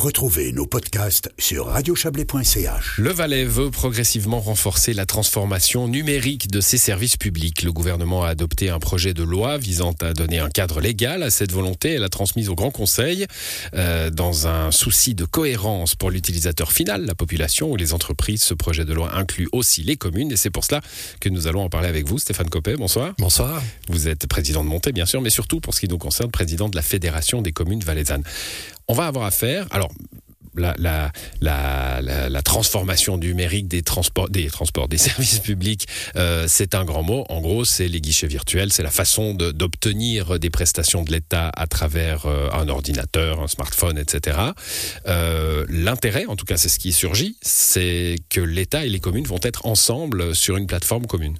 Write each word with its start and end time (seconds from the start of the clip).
Retrouvez 0.00 0.52
nos 0.52 0.64
podcasts 0.64 1.30
sur 1.36 1.66
radiochablais.ch. 1.66 2.94
Le 2.96 3.10
Valais 3.10 3.44
veut 3.44 3.70
progressivement 3.70 4.40
renforcer 4.40 4.94
la 4.94 5.04
transformation 5.04 5.88
numérique 5.88 6.50
de 6.50 6.62
ses 6.62 6.78
services 6.78 7.18
publics. 7.18 7.62
Le 7.62 7.70
gouvernement 7.70 8.24
a 8.24 8.28
adopté 8.28 8.70
un 8.70 8.78
projet 8.78 9.12
de 9.12 9.22
loi 9.22 9.58
visant 9.58 9.92
à 10.00 10.14
donner 10.14 10.38
un 10.38 10.48
cadre 10.48 10.80
légal 10.80 11.22
à 11.22 11.28
cette 11.28 11.52
volonté. 11.52 11.90
Elle 11.90 12.04
a 12.04 12.08
transmise 12.08 12.48
au 12.48 12.54
Grand 12.54 12.70
Conseil 12.70 13.26
euh, 13.74 14.08
dans 14.08 14.46
un 14.46 14.70
souci 14.70 15.14
de 15.14 15.26
cohérence 15.26 15.96
pour 15.96 16.10
l'utilisateur 16.10 16.72
final, 16.72 17.04
la 17.04 17.14
population 17.14 17.70
ou 17.70 17.76
les 17.76 17.92
entreprises. 17.92 18.42
Ce 18.42 18.54
projet 18.54 18.86
de 18.86 18.94
loi 18.94 19.14
inclut 19.14 19.50
aussi 19.52 19.82
les 19.82 19.96
communes 19.96 20.32
et 20.32 20.36
c'est 20.36 20.48
pour 20.48 20.64
cela 20.64 20.80
que 21.20 21.28
nous 21.28 21.46
allons 21.46 21.60
en 21.62 21.68
parler 21.68 21.88
avec 21.88 22.08
vous. 22.08 22.18
Stéphane 22.18 22.48
Copé, 22.48 22.74
bonsoir. 22.74 23.12
Bonsoir. 23.18 23.62
Vous 23.90 24.08
êtes 24.08 24.26
président 24.28 24.64
de 24.64 24.68
Montée, 24.70 24.92
bien 24.92 25.04
sûr, 25.04 25.20
mais 25.20 25.28
surtout 25.28 25.60
pour 25.60 25.74
ce 25.74 25.80
qui 25.80 25.88
nous 25.88 25.98
concerne, 25.98 26.30
président 26.30 26.70
de 26.70 26.76
la 26.76 26.82
Fédération 26.82 27.42
des 27.42 27.52
communes 27.52 27.80
valaisannes 27.80 28.24
on 28.88 28.94
va 28.94 29.06
avoir 29.06 29.24
affaire. 29.24 29.66
Alors, 29.70 29.90
la, 30.56 32.42
transformation 32.42 33.16
numérique 33.16 33.68
des 33.68 33.82
transports, 33.82 34.28
des 34.28 34.48
transports, 34.48 34.88
des 34.88 34.98
services 35.08 35.38
publics, 35.38 35.86
euh, 36.16 36.46
c'est 36.48 36.74
un 36.74 36.84
grand 36.84 37.02
mot. 37.02 37.24
En 37.28 37.40
gros, 37.40 37.64
c'est 37.64 37.88
les 37.88 38.00
guichets 38.00 38.26
virtuels, 38.26 38.72
c'est 38.72 38.82
la 38.82 38.90
façon 38.90 39.34
d'obtenir 39.34 40.38
des 40.38 40.50
prestations 40.50 41.02
de 41.02 41.12
l'État 41.12 41.50
à 41.54 41.66
travers 41.66 42.26
euh, 42.26 42.48
un 42.52 42.68
ordinateur, 42.68 43.40
un 43.40 43.48
smartphone, 43.48 43.98
etc. 43.98 44.38
Euh, 45.06 45.64
L'intérêt, 45.68 46.26
en 46.26 46.36
tout 46.36 46.44
cas, 46.44 46.56
c'est 46.56 46.68
ce 46.68 46.78
qui 46.78 46.92
surgit, 46.92 47.36
c'est 47.42 48.16
que 48.28 48.40
l'État 48.40 48.84
et 48.84 48.88
les 48.88 49.00
communes 49.00 49.26
vont 49.26 49.40
être 49.42 49.66
ensemble 49.66 50.34
sur 50.34 50.56
une 50.56 50.66
plateforme 50.66 51.06
commune. 51.06 51.36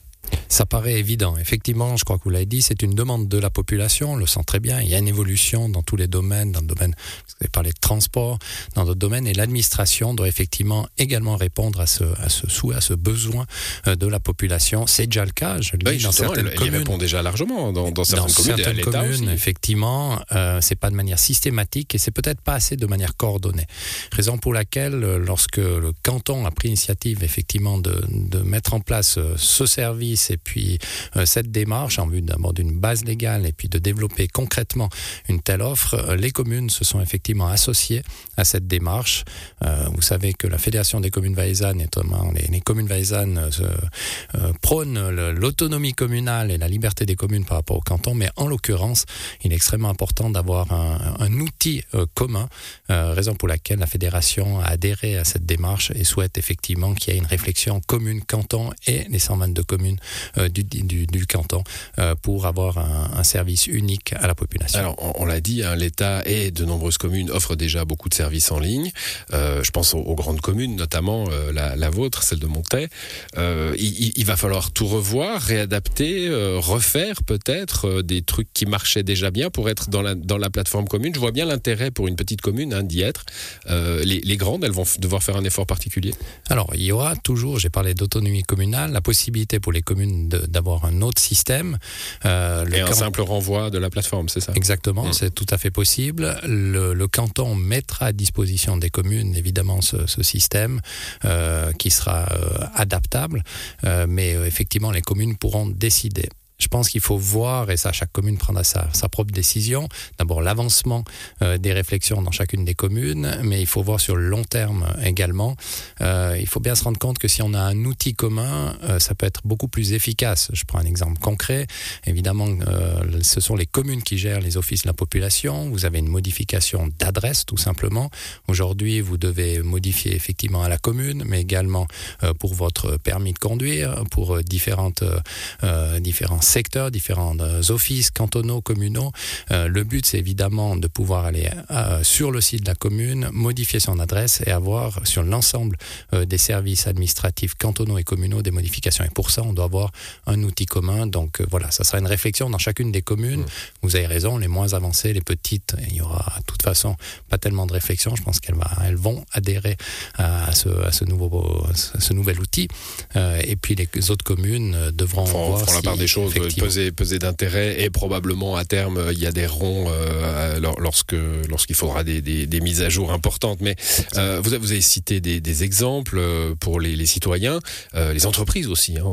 Ça 0.51 0.67
paraît 0.67 0.99
évident. 0.99 1.37
Effectivement, 1.39 1.97
je 1.97 2.05
crois 2.05 2.19
que 2.19 2.25
vous 2.25 2.31
l'avez 2.31 2.45
dit, 2.45 2.61
c'est 2.61 2.83
une 2.83 2.95
demande 2.95 3.29
de 3.29 3.39
la 3.39 3.51
population, 3.51 4.13
on 4.13 4.17
le 4.17 4.27
sent 4.27 4.41
très 4.45 4.59
bien. 4.59 4.81
Il 4.81 4.89
y 4.89 4.97
a 4.97 4.99
une 4.99 5.07
évolution 5.07 5.69
dans 5.69 5.83
tous 5.83 5.95
les 5.95 6.09
domaines, 6.09 6.51
dans 6.51 6.61
le 6.61 6.67
domaine, 6.67 6.93
vous 7.29 7.35
avez 7.41 7.49
parlé 7.49 7.71
de 7.71 7.79
transport, 7.81 8.37
dans 8.75 8.85
d'autres 8.85 8.99
domaines, 8.99 9.29
et 9.29 9.33
l'administration 9.33 10.13
doit 10.13 10.27
effectivement 10.27 10.89
également 10.99 11.37
répondre 11.37 11.81
à 11.81 11.87
ce, 11.87 12.03
à 12.21 12.29
ce 12.29 12.51
souhait, 12.51 12.75
à 12.75 12.81
ce 12.81 12.95
besoin 12.95 13.47
euh, 13.87 13.95
de 13.95 14.09
la 14.09 14.19
population. 14.19 14.89
C'est 14.89 15.07
déjà 15.07 15.25
le 15.25 15.31
cas, 15.31 15.61
je 15.61 15.73
le 15.73 15.79
dis, 15.79 16.03
dans 16.03 16.11
certaines 16.11 16.49
elle, 16.49 16.55
communes. 16.57 16.75
Elle 16.75 16.79
répond 16.81 16.99
déjà 16.99 17.23
largement 17.23 17.73
dans, 17.73 17.93
dans 17.93 18.05
certaines 18.05 18.27
dans 18.27 18.35
communes. 18.35 18.57
Certaines 18.57 18.85
communes, 18.85 19.29
effectivement, 19.31 20.21
euh, 20.33 20.59
c'est 20.61 20.75
pas 20.75 20.91
de 20.91 20.97
manière 20.97 21.21
systématique 21.21 21.95
et 21.95 21.99
c'est 21.99 22.11
peut-être 22.11 22.41
pas 22.41 22.55
assez 22.55 22.75
de 22.75 22.87
manière 22.87 23.17
coordonnée. 23.17 23.67
Raison 24.13 24.37
pour 24.37 24.53
laquelle, 24.53 25.05
euh, 25.05 25.19
lorsque 25.19 25.59
le 25.59 25.93
canton 26.03 26.45
a 26.45 26.51
pris 26.51 26.69
l'initiative, 26.69 27.23
effectivement, 27.23 27.79
de, 27.79 28.05
de 28.09 28.39
mettre 28.41 28.75
en 28.75 28.81
place 28.81 29.17
euh, 29.17 29.35
ce 29.37 29.65
service 29.65 30.31
et 30.31 30.40
puis 30.43 30.79
euh, 31.17 31.27
cette 31.27 31.51
démarche 31.51 31.99
en 31.99 32.07
vue 32.07 32.23
d'abord 32.23 32.53
d'une 32.53 32.79
base 32.79 33.05
légale 33.05 33.47
et 33.47 33.53
puis 33.53 33.69
de 33.69 33.79
développer 33.79 34.29
concrètement 34.29 34.89
une 35.29 35.41
telle 35.41 35.63
offre, 35.63 35.95
euh, 35.95 36.17
les 36.17 36.31
communes 36.31 36.71
se 36.71 36.85
sont 36.85 37.01
effectivement 37.01 37.49
associées 37.49 38.03
à 38.37 38.45
cette 38.45 38.67
démarche. 38.67 39.25
Euh, 39.65 39.87
vous 39.95 40.03
savez 40.03 40.33
que 40.33 40.47
la 40.47 40.59
Fédération 40.59 41.01
des 41.01 41.11
communes 41.11 41.35
valaisannes, 41.35 41.79
notamment 41.79 42.31
les, 42.33 42.47
les 42.49 42.61
communes 42.61 42.87
valaisannes, 42.87 43.51
prônent 44.61 45.11
l'autonomie 45.31 45.95
communale 45.95 46.51
et 46.51 46.59
la 46.59 46.69
liberté 46.69 47.07
des 47.07 47.17
communes 47.17 47.45
par 47.45 47.59
rapport 47.59 47.77
au 47.77 47.81
canton, 47.81 48.15
mais 48.15 48.29
en 48.37 48.47
l'occurrence, 48.47 49.05
il 49.45 49.53
est 49.53 49.57
extrêmement 49.57 49.89
important 49.89 50.31
d'avoir 50.31 50.73
un, 50.73 51.17
un, 51.19 51.33
outil 51.41 51.83
commun, 52.15 52.49
raison 52.89 53.35
pour 53.35 53.49
laquelle 53.49 53.79
la 53.79 53.87
Fédération 53.87 54.61
a 54.61 54.67
adhéré 54.67 55.17
à 55.17 55.25
cette 55.25 55.47
démarche 55.47 55.91
et 55.95 56.05
souhaite 56.05 56.39
effectivement 56.39 56.95
qu'il 56.95 57.13
y 57.13 57.17
ait 57.17 57.21
une 57.21 57.27
réflexion 57.27 57.81
commune 57.87 58.23
canton 58.23 58.71
et 58.87 59.05
les 59.09 59.19
122 59.19 59.63
communes 59.63 59.99
du, 60.37 60.65
du, 60.65 61.07
du, 61.07 61.27
canton 61.27 61.63
euh, 61.99 62.15
pour 62.21 62.47
avoir 62.47 62.79
un, 62.79 63.11
un, 63.17 63.25
service 63.25 63.67
unique 63.67 64.15
à 64.15 64.27
la 64.27 64.35
population. 64.35 64.79
Alors, 64.79 64.97
on, 64.99 65.23
on 65.23 65.25
l'a 65.27 65.41
dit, 65.41 65.63
hein, 65.63 65.77
l'État 65.77 66.23
et 66.27 66.51
de 66.51 66.65
nombreuses 66.65 66.99
communes 66.99 67.31
offrent 67.31 67.57
déjà 67.57 67.85
beaucoup 67.85 68.09
de 68.09 68.15
services 68.15 68.51
en 68.51 68.59
ligne. 68.59 68.91
Euh, 69.33 69.63
je 69.63 69.71
pense 69.71 69.95
aux, 69.95 69.99
aux, 69.99 70.15
grandes 70.15 70.41
communes, 70.41 70.77
notamment 70.77 71.27
euh, 71.31 71.53
la, 71.53 71.77
la, 71.77 71.91
vôtre, 71.91 72.23
celle 72.23 72.39
de 72.39 72.47
Montaix. 72.47 72.89
Euh, 73.37 73.75
il, 73.79 74.13
il, 74.17 74.25
va 74.25 74.37
falloir 74.37 74.71
tout 74.73 74.87
revoir, 74.87 75.41
réadapter, 75.41 76.29
euh, 76.29 76.59
refaire 76.59 77.23
peut-être 77.23 78.03
des 78.03 78.23
trucs 78.23 78.53
qui 78.53 78.67
marchaient 78.67 79.03
déjà 79.03 79.31
bien 79.31 79.51
pour 79.51 79.69
être 79.69 79.91
dans 79.91 80.03
la, 80.03 80.15
dans 80.15 80.39
la 80.39 80.51
plateforme 80.51 80.89
commune. 80.89 81.15
Je 81.15 81.21
vois 81.21 81.33
bien 81.33 81.45
l'intérêt 81.45 81.91
pour 81.91 82.09
une 82.09 82.17
petite 82.17 82.41
commune 82.41 82.75
hein, 82.75 82.83
d'y 82.83 83.03
être. 83.03 83.25
Les, 83.69 84.21
les, 84.21 84.37
grandes, 84.37 84.65
elles 84.65 84.71
vont 84.73 84.85
devoir 84.99 85.23
faire 85.23 85.37
un 85.37 85.45
effort 85.45 85.67
particulier? 85.67 86.15
Alors, 86.49 86.71
il 86.75 86.83
y 86.83 86.93
aura 86.93 87.17
toujours, 87.17 87.59
j'ai 87.59 87.69
parlé 87.69 87.95
d'autonomie 87.95 88.43
communale, 88.43 88.93
la 88.93 89.01
possibilité 89.01 89.61
pour 89.61 89.73
les 89.73 89.83
communes 89.83 90.20
d'avoir 90.29 90.85
un 90.85 91.03
autre 91.03 91.21
système. 91.21 91.79
Euh, 92.25 92.65
le 92.65 92.77
Et 92.77 92.81
un 92.81 92.93
simple 92.93 93.21
renvoi 93.21 93.71
de 93.71 93.79
la 93.79 93.91
plateforme, 93.91 94.29
c'est 94.29 94.41
ça? 94.41 94.53
Exactement, 94.55 95.07
mmh. 95.07 95.13
c'est 95.13 95.35
tout 95.35 95.47
à 95.51 95.59
fait 95.59 95.71
possible. 95.71 96.39
Le, 96.45 96.95
le, 96.95 97.09
canton 97.09 97.55
mettra 97.55 98.07
à 98.07 98.13
disposition 98.13 98.77
des 98.77 98.91
communes, 98.91 99.35
évidemment, 99.35 99.81
ce, 99.81 100.07
ce 100.07 100.23
système 100.23 100.81
euh, 101.25 101.73
qui 101.73 101.91
sera 101.91 102.27
euh, 102.33 102.65
adaptable, 102.75 103.43
mais 104.09 104.33
effectivement, 104.47 104.91
les 104.91 105.03
communes 105.03 105.37
pourront 105.37 105.67
décider 105.67 106.29
je 106.61 106.69
pense 106.69 106.89
qu'il 106.91 107.01
faut 107.01 107.17
voir, 107.17 107.71
et 107.71 107.77
ça, 107.77 107.91
chaque 107.93 108.13
commune 108.13 108.37
prendra 108.37 108.63
sa, 108.65 109.09
propre 109.09 109.33
décision, 109.33 109.89
d'abord 110.19 110.41
l'avancement 110.43 111.05
euh, 111.43 111.59
des 111.59 111.73
réflexions 111.73 112.23
dans 112.23 112.31
chacune 112.31 112.65
des 112.65 112.75
communes, 112.75 113.41
mais 113.43 113.61
il 113.61 113.67
faut 113.67 113.83
voir 113.83 113.99
sur 113.99 114.15
le 114.15 114.29
long 114.29 114.45
terme 114.45 114.87
également. 115.03 115.57
Euh, 116.01 116.37
il 116.39 116.47
faut 116.47 116.61
bien 116.61 116.75
se 116.75 116.85
rendre 116.85 116.99
compte 116.99 117.19
que 117.19 117.29
si 117.29 117.43
on 117.43 117.55
a 117.55 117.61
un 117.61 117.85
outil 117.85 118.15
commun, 118.15 118.77
euh, 118.85 118.99
ça 118.99 119.15
peut 119.15 119.27
être 119.27 119.41
beaucoup 119.45 119.69
plus 119.69 119.93
efficace. 119.95 120.51
Je 120.53 120.65
prends 120.65 120.79
un 120.79 120.85
exemple 120.85 121.19
concret. 121.19 121.67
Évidemment, 122.07 122.47
ce 123.23 123.41
sont 123.41 123.57
les 123.57 123.67
communes 123.67 124.03
qui 124.03 124.19
gèrent 124.19 124.41
les 124.41 124.57
offices 124.57 124.83
de 124.83 124.89
la 124.89 124.93
population. 124.93 125.71
Vous 125.71 125.85
avez 125.87 125.99
une 125.99 126.09
modification 126.09 126.89
d'adresse, 126.99 127.47
tout 127.47 127.57
simplement. 127.57 128.11
Aujourd'hui, 128.49 129.01
vous 129.01 129.17
devez 129.17 129.63
modifier 129.63 130.15
effectivement 130.15 130.63
à 130.63 130.69
la 130.69 130.79
commune, 130.79 131.25
mais 131.27 131.41
également 131.41 131.87
pour 132.39 132.55
votre 132.55 132.99
permis 132.99 133.33
de 133.33 133.39
conduire, 133.39 134.05
pour 134.11 134.43
différentes, 134.43 135.05
différents 136.01 136.41
secteurs, 136.51 136.91
différents 136.91 137.37
offices 137.69 138.11
cantonaux, 138.11 138.61
communaux. 138.61 139.13
Euh, 139.51 139.69
le 139.69 139.85
but, 139.85 140.05
c'est 140.05 140.19
évidemment 140.19 140.77
de 140.77 140.89
pouvoir 140.89 141.25
aller 141.25 141.49
euh, 141.71 142.03
sur 142.03 142.31
le 142.31 142.41
site 142.41 142.63
de 142.63 142.69
la 142.69 142.75
commune, 142.75 143.31
modifier 143.33 143.81
son 143.81 143.99
adresse 144.01 144.43
et 144.47 144.51
avoir 144.51 145.07
sur 145.07 145.23
l'ensemble 145.23 145.77
euh, 146.13 146.25
des 146.25 146.39
services 146.39 146.87
administratifs 146.87 147.55
cantonaux 147.55 147.99
et 147.99 148.05
communaux 148.05 148.43
des 148.43 148.51
modifications. 148.51 149.05
Et 149.05 149.11
pour 149.11 149.31
ça, 149.31 149.43
on 149.43 149.53
doit 149.53 149.65
avoir 149.65 149.93
un 150.27 150.43
outil 150.43 150.67
commun. 150.67 151.07
Donc 151.07 151.41
voilà, 151.51 151.71
ça 151.71 151.85
sera 151.85 151.99
une 151.99 152.07
réflexion 152.07 152.51
dans 152.51 152.59
chacune 152.59 152.93
des 152.93 153.03
communes. 153.03 153.43
Mmh. 153.43 153.83
Vous 153.83 153.97
avez 153.97 154.07
raison, 154.07 154.37
les 154.39 154.49
moins 154.49 154.73
avancées, 154.75 155.13
les 155.13 155.21
petites, 155.21 155.77
il 155.89 155.95
y 155.95 156.01
aura 156.01 156.35
de 156.39 156.45
toute 156.45 156.63
façon 156.63 156.97
pas 157.29 157.39
tellement 157.39 157.67
de 157.67 157.73
réflexion. 157.73 158.17
Je 158.17 158.23
pense 158.23 158.41
qu'elles 158.41 158.57
elles 158.85 158.97
vont 158.97 159.25
adhérer 159.33 159.77
à 160.17 160.53
ce, 160.53 160.69
à 160.85 160.93
ce, 160.93 161.05
nouveau, 161.05 161.65
à 161.69 162.01
ce 162.01 162.13
nouvel 162.13 162.41
outil. 162.41 162.69
Et 163.15 163.57
puis 163.57 163.75
les 163.75 164.11
autres 164.11 164.25
communes 164.25 164.91
devront 164.93 165.27
Font, 165.27 165.51
voir 165.51 165.69
si, 165.69 165.75
la 165.77 165.83
part 165.83 165.97
des 165.97 166.07
choses 166.07 166.35
peser, 166.49 166.93
peser 166.93 167.19
d'intérêt 167.19 167.83
et 167.83 167.91
probablement 167.91 168.57
à 168.57 168.65
terme 168.65 169.09
il 169.13 169.19
y 169.19 169.27
a 169.27 169.33
des 169.33 169.47
ronds 169.47 169.87
euh, 169.89 170.61
lorsque 170.79 171.17
lorsqu'il 171.49 171.77
faudra 171.77 172.05
des, 172.05 172.21
des, 172.21 172.47
des 172.47 172.61
mises 172.61 172.83
à 172.83 172.89
jour 172.89 173.13
importantes. 173.13 173.61
Mais 173.61 173.77
euh, 174.17 174.41
vous, 174.43 174.51
vous 174.61 174.73
avez 174.73 174.81
cité 174.81 175.21
des, 175.21 175.41
des 175.41 175.65
exemples 175.65 176.19
euh, 176.19 176.55
pour 176.59 176.81
les, 176.81 176.97
les 176.97 177.07
citoyens 177.07 177.61
euh, 177.95 178.13
les 178.13 178.27
entreprises 178.27 178.69
aussi 178.69 178.99
hein, 178.99 179.05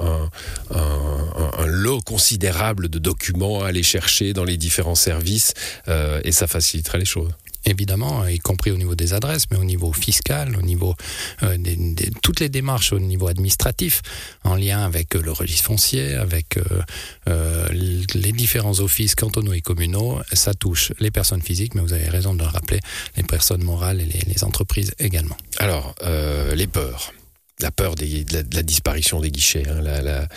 un, 0.00 0.30
un, 0.76 0.78
un, 0.78 1.50
un 1.58 1.66
lot 1.66 2.00
considérable 2.00 2.88
de 2.88 2.98
documents 2.98 3.62
à 3.62 3.68
aller 3.68 3.82
chercher 3.82 4.32
dans 4.32 4.44
les 4.44 4.56
différents 4.56 4.94
services 4.94 5.54
euh, 5.88 6.20
et 6.24 6.32
ça 6.32 6.46
faciliterait 6.46 6.98
les 6.98 7.04
choses 7.04 7.30
évidemment, 7.66 8.26
y 8.26 8.38
compris 8.38 8.70
au 8.70 8.76
niveau 8.76 8.94
des 8.94 9.12
adresses, 9.12 9.44
mais 9.50 9.58
au 9.58 9.64
niveau 9.64 9.92
fiscal, 9.92 10.56
au 10.56 10.62
niveau 10.62 10.94
euh, 11.42 11.56
des, 11.58 12.10
toutes 12.22 12.40
les 12.40 12.48
démarches 12.48 12.92
au 12.92 12.98
niveau 12.98 13.28
administratif, 13.28 14.02
en 14.44 14.54
lien 14.54 14.84
avec 14.84 15.14
euh, 15.14 15.22
le 15.22 15.32
registre 15.32 15.66
foncier, 15.66 16.14
avec 16.14 16.56
euh, 16.56 16.62
euh, 17.28 17.68
les 17.72 18.32
différents 18.32 18.80
offices 18.80 19.14
cantonaux 19.14 19.52
et 19.52 19.60
communaux, 19.60 20.20
ça 20.32 20.54
touche 20.54 20.92
les 21.00 21.10
personnes 21.10 21.42
physiques, 21.42 21.74
mais 21.74 21.82
vous 21.82 21.92
avez 21.92 22.08
raison 22.08 22.34
de 22.34 22.38
le 22.38 22.46
rappeler, 22.46 22.80
les 23.16 23.22
personnes 23.22 23.62
morales 23.62 24.00
et 24.00 24.04
les, 24.04 24.44
entreprises 24.44 24.92
également. 24.98 25.36
Alors, 25.58 25.94
euh, 26.02 26.54
les 26.54 26.66
peurs 26.66 27.12
la 27.60 27.70
peur 27.70 27.94
des, 27.94 28.24
de, 28.24 28.34
la, 28.34 28.42
de 28.42 28.54
la 28.54 28.62
disparition 28.62 29.20
des 29.20 29.30
guichets 29.30 29.64
hein, 29.68 29.80
la, 29.82 30.02
la, 30.02 30.28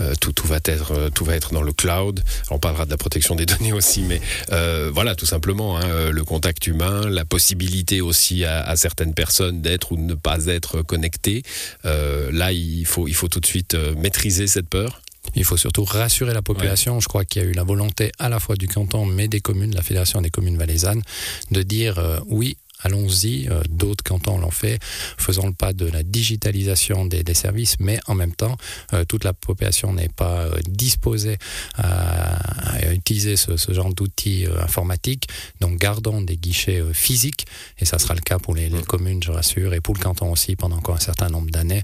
euh, 0.00 0.14
tout, 0.20 0.32
tout 0.32 0.46
va 0.46 0.58
être 0.64 0.92
euh, 0.92 1.10
tout 1.10 1.24
va 1.24 1.34
être 1.34 1.52
dans 1.52 1.62
le 1.62 1.72
cloud 1.72 2.22
on 2.50 2.58
parlera 2.58 2.84
de 2.84 2.90
la 2.90 2.96
protection 2.96 3.34
des 3.34 3.46
données 3.52 3.72
aussi 3.72 4.02
mais 4.02 4.20
euh, 4.52 4.90
voilà 4.92 5.14
tout 5.14 5.26
simplement 5.26 5.78
hein, 5.78 6.10
le 6.10 6.24
contact 6.24 6.66
humain 6.66 7.08
la 7.08 7.24
possibilité 7.24 8.00
aussi 8.00 8.44
à, 8.44 8.60
à 8.62 8.76
certaines 8.76 9.14
personnes 9.14 9.60
d'être 9.60 9.92
ou 9.92 9.96
de 9.96 10.02
ne 10.02 10.14
pas 10.14 10.46
être 10.46 10.82
connecté 10.82 11.42
euh, 11.84 12.30
là 12.32 12.52
il 12.52 12.86
faut 12.86 13.08
il 13.08 13.14
faut 13.14 13.28
tout 13.28 13.40
de 13.40 13.46
suite 13.46 13.74
maîtriser 13.96 14.46
cette 14.46 14.68
peur 14.68 15.00
Il 15.34 15.44
faut 15.44 15.56
surtout 15.56 15.84
rassurer 15.84 16.32
la 16.32 16.42
population. 16.42 16.94
Ouais. 16.94 17.00
Je 17.00 17.08
crois 17.08 17.24
qu'il 17.24 17.42
y 17.42 17.44
a 17.44 17.48
eu 17.48 17.52
la 17.52 17.64
volonté 17.64 18.12
à 18.18 18.28
la 18.28 18.38
fois 18.40 18.56
du 18.56 18.68
canton, 18.68 19.04
mais 19.04 19.28
des 19.28 19.40
communes, 19.40 19.74
la 19.74 19.82
Fédération 19.82 20.20
des 20.22 20.30
communes 20.30 20.56
valaisannes, 20.56 21.02
de 21.50 21.62
dire 21.62 21.98
euh, 21.98 22.18
oui, 22.28 22.56
allons-y. 22.82 23.48
Euh, 23.48 23.62
d'autres 23.68 24.04
cantons 24.04 24.38
l'ont 24.38 24.50
fait. 24.50 24.78
Faisons 25.16 25.46
le 25.46 25.52
pas 25.52 25.72
de 25.72 25.86
la 25.86 26.02
digitalisation 26.02 27.06
des, 27.06 27.22
des 27.22 27.34
services, 27.34 27.76
mais 27.80 27.98
en 28.06 28.14
même 28.14 28.34
temps, 28.34 28.56
euh, 28.92 29.04
toute 29.04 29.24
la 29.24 29.32
population 29.32 29.92
n'est 29.92 30.08
pas 30.08 30.42
euh, 30.42 30.58
disposée 30.68 31.38
à, 31.74 32.34
à 32.76 32.92
utiliser 32.92 33.36
ce, 33.36 33.56
ce 33.56 33.72
genre 33.72 33.92
d'outils 33.92 34.46
euh, 34.46 34.62
informatiques. 34.62 35.28
Donc, 35.60 35.78
gardons 35.78 36.20
des 36.20 36.36
guichets 36.36 36.82
physiques, 36.92 37.46
et 37.78 37.84
ça 37.84 37.98
sera 37.98 38.14
le 38.14 38.20
cas 38.20 38.38
pour 38.38 38.54
les, 38.54 38.68
les 38.68 38.82
communes, 38.82 39.22
je 39.22 39.30
rassure, 39.30 39.74
et 39.74 39.80
pour 39.80 39.94
le 39.94 40.00
canton 40.00 40.30
aussi 40.32 40.56
pendant 40.56 40.76
encore 40.76 40.96
un 40.96 41.00
certain 41.00 41.28
nombre 41.28 41.50
d'années. 41.50 41.82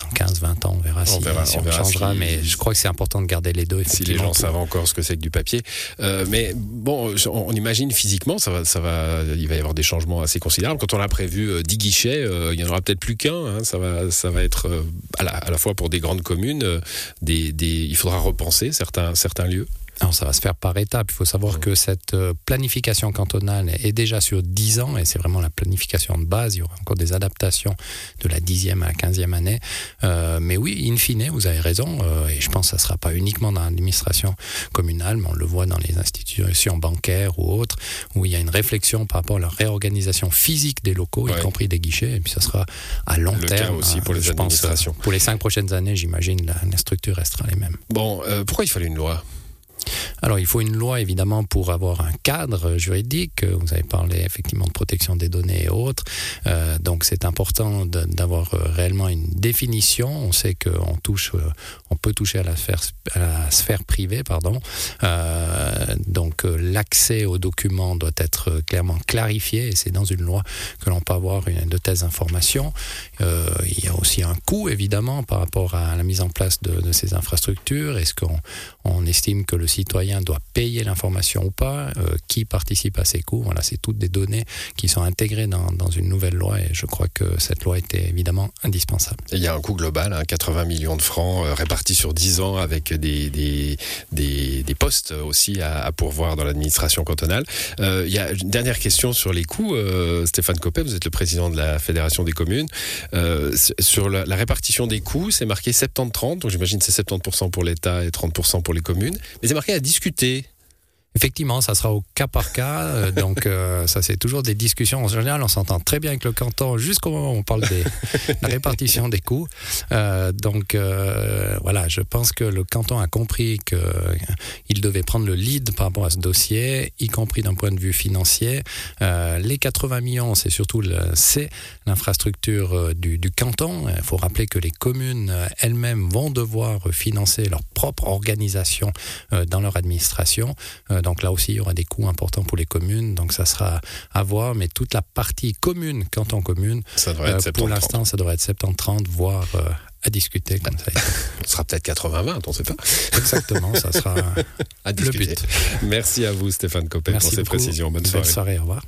Dans 0.00 0.06
15-20 0.26 0.64
ans, 0.66 0.76
on 0.78 0.80
verra 0.80 1.04
si, 1.04 1.18
verra- 1.18 1.44
si 1.44 1.58
on 1.58 1.62
verra 1.62 1.78
changera, 1.82 2.12
si- 2.12 2.18
mais 2.20 2.40
je 2.42 2.56
crois 2.56 2.72
que 2.72 2.78
c'est 2.78 2.86
important 2.86 3.20
de 3.20 3.26
garder 3.26 3.52
les 3.52 3.64
deux. 3.64 3.82
si 3.84 4.04
les 4.04 4.16
gens 4.16 4.32
savent 4.32 4.54
encore 4.56 4.86
ce 4.86 4.94
que 4.94 5.02
c'est 5.02 5.16
que 5.16 5.20
du 5.20 5.30
papier. 5.32 5.60
Euh, 5.98 6.24
mais 6.28 6.52
bon, 6.54 7.14
on, 7.26 7.52
imagine 7.52 7.90
physiquement, 7.90 8.38
ça 8.38 8.52
va, 8.52 8.64
ça 8.64 8.78
va, 8.78 9.22
il 9.36 9.48
va 9.48 9.56
y 9.56 9.58
avoir 9.58 9.74
des 9.74 9.82
changements 9.82 10.22
assez 10.22 10.38
considérables. 10.38 10.78
Quand 10.78 10.94
on 10.94 11.00
a 11.00 11.08
prévu 11.08 11.50
euh, 11.50 11.62
10 11.64 11.78
guichets, 11.78 12.22
euh, 12.22 12.54
il 12.54 12.60
y 12.60 12.64
en 12.64 12.68
aura 12.68 12.80
peut-être 12.80 13.00
plus 13.00 13.16
qu'un. 13.16 13.34
hein. 13.34 13.64
Ça 13.64 13.78
va, 13.78 14.08
ça 14.12 14.30
va 14.30 14.44
être 14.44 14.68
euh, 14.68 14.82
à, 15.18 15.24
la, 15.24 15.32
à 15.32 15.50
la 15.50 15.58
fois 15.58 15.74
pour 15.74 15.88
des 15.90 15.98
grandes 15.98 16.22
communes, 16.22 16.62
euh, 16.62 16.80
des, 17.20 17.52
des, 17.52 17.66
il 17.66 17.96
faudra 17.96 18.18
repenser 18.18 18.70
certains, 18.70 19.16
certains 19.16 19.46
lieux. 19.46 19.66
Alors, 20.00 20.14
ça 20.14 20.24
va 20.26 20.32
se 20.32 20.40
faire 20.40 20.54
par 20.54 20.76
étapes. 20.76 21.08
Il 21.10 21.14
faut 21.14 21.24
savoir 21.24 21.58
que 21.58 21.74
cette 21.74 22.14
euh, 22.14 22.32
planification 22.46 23.10
cantonale 23.10 23.70
est 23.82 23.92
déjà 23.92 24.20
sur 24.20 24.42
10 24.44 24.78
ans 24.80 24.96
et 24.96 25.04
c'est 25.04 25.18
vraiment 25.18 25.40
la 25.40 25.50
planification 25.50 26.16
de 26.18 26.24
base. 26.24 26.54
Il 26.54 26.58
y 26.58 26.62
aura 26.62 26.74
encore 26.80 26.96
des 26.96 27.12
adaptations 27.12 27.74
de 28.22 28.28
la 28.28 28.38
10e 28.38 28.82
à 28.82 28.86
la 28.86 28.92
15e 28.92 29.32
année. 29.34 29.58
Euh, 30.04 30.38
mais 30.40 30.56
oui, 30.56 30.88
in 30.90 30.96
fine, 30.96 31.28
vous 31.30 31.48
avez 31.48 31.58
raison. 31.58 31.98
euh, 32.02 32.28
et 32.28 32.40
je 32.40 32.48
pense 32.48 32.66
que 32.66 32.70
ça 32.70 32.76
ne 32.76 32.80
sera 32.82 32.96
pas 32.96 33.12
uniquement 33.14 33.50
dans 33.50 33.62
l'administration 33.64 34.36
communale, 34.72 35.16
mais 35.16 35.28
on 35.30 35.34
le 35.34 35.44
voit 35.46 35.66
dans 35.66 35.78
les 35.78 35.98
institutions 35.98 36.76
bancaires 36.78 37.36
ou 37.38 37.52
autres, 37.60 37.76
où 38.14 38.24
il 38.24 38.30
y 38.30 38.36
a 38.36 38.38
une 38.38 38.50
réflexion 38.50 39.04
par 39.04 39.22
rapport 39.22 39.38
à 39.38 39.40
la 39.40 39.48
réorganisation 39.48 40.30
physique 40.30 40.84
des 40.84 40.94
locaux, 40.94 41.28
Ouais. 41.28 41.38
y 41.38 41.42
compris 41.42 41.66
des 41.66 41.80
guichets. 41.80 42.12
Et 42.12 42.20
puis 42.20 42.32
ça 42.32 42.40
sera 42.40 42.64
à 43.06 43.18
long 43.18 43.34
Le 43.40 43.48
cas 43.48 43.56
terme. 43.56 43.76
aussi 43.76 44.00
pour 44.00 44.14
euh, 44.14 44.18
les 44.18 44.22
je 44.22 44.30
pense, 44.32 44.40
administrations. 44.64 44.94
euh, 44.96 45.02
pour 45.02 45.10
les 45.10 45.18
cinq 45.18 45.38
prochaines 45.38 45.72
années, 45.72 45.96
j'imagine, 45.96 46.46
la, 46.46 46.54
la 46.70 46.76
structure 46.78 47.16
restera 47.16 47.46
les 47.48 47.56
mêmes. 47.56 47.76
Bon, 47.90 48.22
euh, 48.28 48.44
pourquoi 48.44 48.64
il 48.64 48.68
fallait 48.68 48.86
une 48.86 48.94
loi? 48.94 49.24
Alors, 50.22 50.38
il 50.38 50.46
faut 50.46 50.60
une 50.60 50.76
loi, 50.76 51.00
évidemment, 51.00 51.44
pour 51.44 51.70
avoir 51.70 52.00
un 52.00 52.12
cadre 52.22 52.76
juridique. 52.76 53.44
Vous 53.44 53.72
avez 53.72 53.82
parlé, 53.82 54.22
effectivement, 54.24 54.66
de 54.66 54.72
protection 54.72 55.16
des 55.16 55.28
données 55.28 55.64
et 55.64 55.68
autres. 55.68 56.04
Euh, 56.46 56.78
donc, 56.78 57.04
c'est 57.04 57.24
important 57.24 57.86
d'avoir 57.86 58.54
euh, 58.54 58.58
réellement 58.72 59.08
une 59.08 59.26
définition. 59.28 60.08
On 60.08 60.32
sait 60.32 60.54
qu'on 60.54 60.96
touche, 60.96 61.32
euh, 61.34 61.40
on 61.90 61.96
peut 61.96 62.12
toucher 62.12 62.38
à 62.38 62.42
la 62.42 62.56
sphère, 63.50 63.84
privée, 63.84 64.22
pardon. 64.22 64.60
Donc, 66.06 66.44
l'accès 66.44 67.24
aux 67.24 67.38
documents 67.38 67.96
doit 67.96 68.10
être 68.16 68.60
clairement 68.66 68.98
clarifié 69.06 69.68
et 69.68 69.76
c'est 69.76 69.90
dans 69.90 70.04
une 70.04 70.22
loi 70.22 70.42
que 70.80 70.90
l'on 70.90 71.00
peut 71.00 71.14
avoir 71.14 71.48
une, 71.48 71.68
de 71.68 71.78
telles 71.78 72.04
informations. 72.04 72.72
Il 73.20 73.84
y 73.84 73.88
a 73.88 73.94
aussi 73.94 74.22
un 74.22 74.36
coût, 74.46 74.68
évidemment, 74.68 75.22
par 75.22 75.40
rapport 75.40 75.74
à 75.74 75.96
la 75.96 76.02
mise 76.02 76.20
en 76.20 76.28
place 76.28 76.60
de, 76.62 76.92
ces 76.92 77.14
infrastructures. 77.14 77.98
Est-ce 77.98 78.14
qu'on 78.14 78.38
on 78.84 79.06
estime 79.06 79.44
que 79.44 79.56
le 79.56 79.66
citoyen 79.78 80.20
doit 80.20 80.40
payer 80.54 80.82
l'information 80.82 81.44
ou 81.44 81.52
pas, 81.52 81.90
euh, 81.96 82.16
qui 82.26 82.44
participe 82.44 82.98
à 82.98 83.04
ces 83.04 83.22
coûts. 83.22 83.42
Voilà, 83.42 83.62
c'est 83.62 83.80
toutes 83.80 83.98
des 83.98 84.08
données 84.08 84.44
qui 84.76 84.88
sont 84.88 85.02
intégrées 85.02 85.46
dans, 85.46 85.90
une 85.96 86.08
nouvelle 86.08 86.34
loi 86.34 86.60
et 86.60 86.68
je 86.72 86.84
crois 86.84 87.06
que 87.08 87.24
cette 87.38 87.64
loi 87.64 87.78
était 87.78 88.08
évidemment 88.08 88.50
indispensable. 88.62 89.18
Il 89.32 89.38
y 89.38 89.46
a 89.46 89.54
un 89.54 89.60
coût 89.60 89.74
global, 89.74 90.12
hein, 90.12 90.22
80 90.26 90.64
millions 90.64 90.96
de 90.96 91.02
francs 91.02 91.46
euh, 91.46 91.54
répartis 91.54 91.94
sur 91.94 92.12
10 92.12 92.40
ans 92.40 92.56
avec 92.56 92.92
des, 92.92 93.30
des, 93.30 93.78
des, 94.12 94.74
postes 94.74 95.12
aussi 95.12 95.60
à, 95.60 95.90
pourvoir 95.92 96.36
dans 96.36 96.44
l'administration 96.44 97.04
cantonale. 97.04 97.44
Euh, 97.80 98.04
il 98.06 98.12
y 98.12 98.18
a 98.18 98.30
une 98.30 98.50
dernière 98.50 98.78
question 98.78 99.12
sur 99.12 99.32
les 99.32 99.44
coûts. 99.44 99.76
Stéphane 100.26 100.58
Copet, 100.58 100.82
vous 100.82 100.94
êtes 100.94 101.04
le 101.04 101.10
président 101.10 101.50
de 101.50 101.56
la 101.56 101.78
Fédération 101.78 102.24
des 102.24 102.32
communes. 102.32 102.68
Sur 103.78 104.08
la, 104.10 104.24
la 104.24 104.36
répartition 104.36 104.86
des 104.86 105.00
coûts, 105.00 105.30
c'est 105.30 105.46
marqué 105.46 105.70
70-30, 105.70 106.40
donc 106.40 106.50
j'imagine 106.50 106.80
c'est 106.80 106.96
70% 107.02 107.50
pour 107.50 107.64
l'État 107.64 108.04
et 108.04 108.10
30% 108.10 108.62
pour 108.62 108.74
les 108.74 108.80
communes. 108.80 109.18
Mais 109.42 109.48
c'est 109.48 109.54
marqué 109.54 109.67
à 109.72 109.80
discuter. 109.80 110.44
Effectivement, 111.14 111.60
ça 111.60 111.74
sera 111.74 111.92
au 111.92 112.04
cas 112.14 112.28
par 112.28 112.52
cas. 112.52 112.82
euh, 112.82 113.10
donc, 113.12 113.46
euh, 113.46 113.86
ça, 113.86 114.02
c'est 114.02 114.16
toujours 114.16 114.42
des 114.42 114.54
discussions. 114.54 115.04
En 115.04 115.08
général, 115.08 115.42
on 115.42 115.48
s'entend 115.48 115.80
très 115.80 116.00
bien 116.00 116.10
avec 116.10 116.24
le 116.24 116.32
canton 116.32 116.78
jusqu'au 116.78 117.10
moment 117.10 117.32
où 117.32 117.36
on 117.36 117.42
parle 117.42 117.66
des, 117.68 117.82
de 117.82 118.34
la 118.42 118.48
répartition 118.48 119.08
des 119.08 119.20
coûts. 119.20 119.48
Euh, 119.90 120.32
donc, 120.32 120.76
voilà, 121.62 121.88
je 121.88 122.02
pense 122.02 122.32
que 122.32 122.44
le 122.44 122.62
canton 122.62 122.98
a 122.98 123.06
compris 123.06 123.58
qu'il 123.64 124.80
devait 124.80 125.02
prendre 125.02 125.26
le 125.26 125.34
lead 125.34 125.74
par 125.74 125.86
rapport 125.86 126.04
à 126.04 126.10
ce 126.10 126.18
dossier, 126.18 126.92
y 127.00 127.08
compris 127.08 127.42
d'un 127.42 127.54
point 127.54 127.70
de 127.70 127.80
vue 127.80 127.92
financier. 127.92 128.62
Les 129.00 129.58
80 129.58 130.00
millions, 130.00 130.34
c'est 130.34 130.50
surtout 130.50 130.82
c'est 131.14 131.50
l'infrastructure 131.86 132.94
du, 132.94 133.18
du 133.18 133.30
canton. 133.30 133.86
Il 133.88 134.02
faut 134.02 134.16
rappeler 134.16 134.46
que 134.46 134.58
les 134.58 134.70
communes 134.70 135.34
elles-mêmes 135.58 136.08
vont 136.08 136.30
devoir 136.30 136.80
financer 136.92 137.48
leur 137.48 137.62
propre 137.74 138.04
organisation 138.04 138.92
dans 139.48 139.60
leur 139.60 139.76
administration. 139.76 140.54
Donc 141.08 141.22
là 141.22 141.32
aussi, 141.32 141.52
il 141.52 141.54
y 141.56 141.60
aura 141.60 141.72
des 141.72 141.84
coûts 141.84 142.06
importants 142.06 142.42
pour 142.42 142.58
les 142.58 142.66
communes. 142.66 143.14
Donc 143.14 143.32
ça 143.32 143.46
sera 143.46 143.80
à 144.12 144.22
voir. 144.22 144.54
Mais 144.54 144.68
toute 144.68 144.92
la 144.92 145.00
partie 145.00 145.54
commune, 145.54 146.04
canton 146.04 146.42
commune, 146.42 146.82
Ça 146.96 147.14
devrait 147.14 147.32
euh, 147.32 147.38
être 147.38 147.50
pour 147.52 147.66
70-30. 147.66 147.70
l'instant, 147.70 148.04
ça 148.04 148.16
devrait 148.18 148.34
être 148.34 148.42
70-30, 148.46 149.06
voire 149.08 149.46
euh, 149.54 149.62
à 150.02 150.10
discuter 150.10 150.58
comme 150.58 150.76
ça. 150.76 150.92
Ce 151.46 151.52
sera 151.52 151.64
peut-être 151.64 151.86
80-20, 151.88 152.40
on 152.46 152.50
ne 152.50 152.54
sait 152.54 152.62
pas. 152.62 152.74
Exactement, 153.16 153.74
ça 153.74 153.90
sera 153.90 154.14
À 154.84 154.90
le 154.90 154.92
discuter. 154.92 155.28
but. 155.34 155.44
Merci 155.82 156.26
à 156.26 156.32
vous 156.32 156.50
Stéphane 156.50 156.86
Merci 157.06 157.10
pour 157.26 157.30
ces 157.30 157.36
beaucoup. 157.38 157.48
précisions. 157.56 157.90
Bonne 157.90 158.04
soirée. 158.04 158.28
soirée, 158.28 158.58
au 158.58 158.62
revoir. 158.62 158.82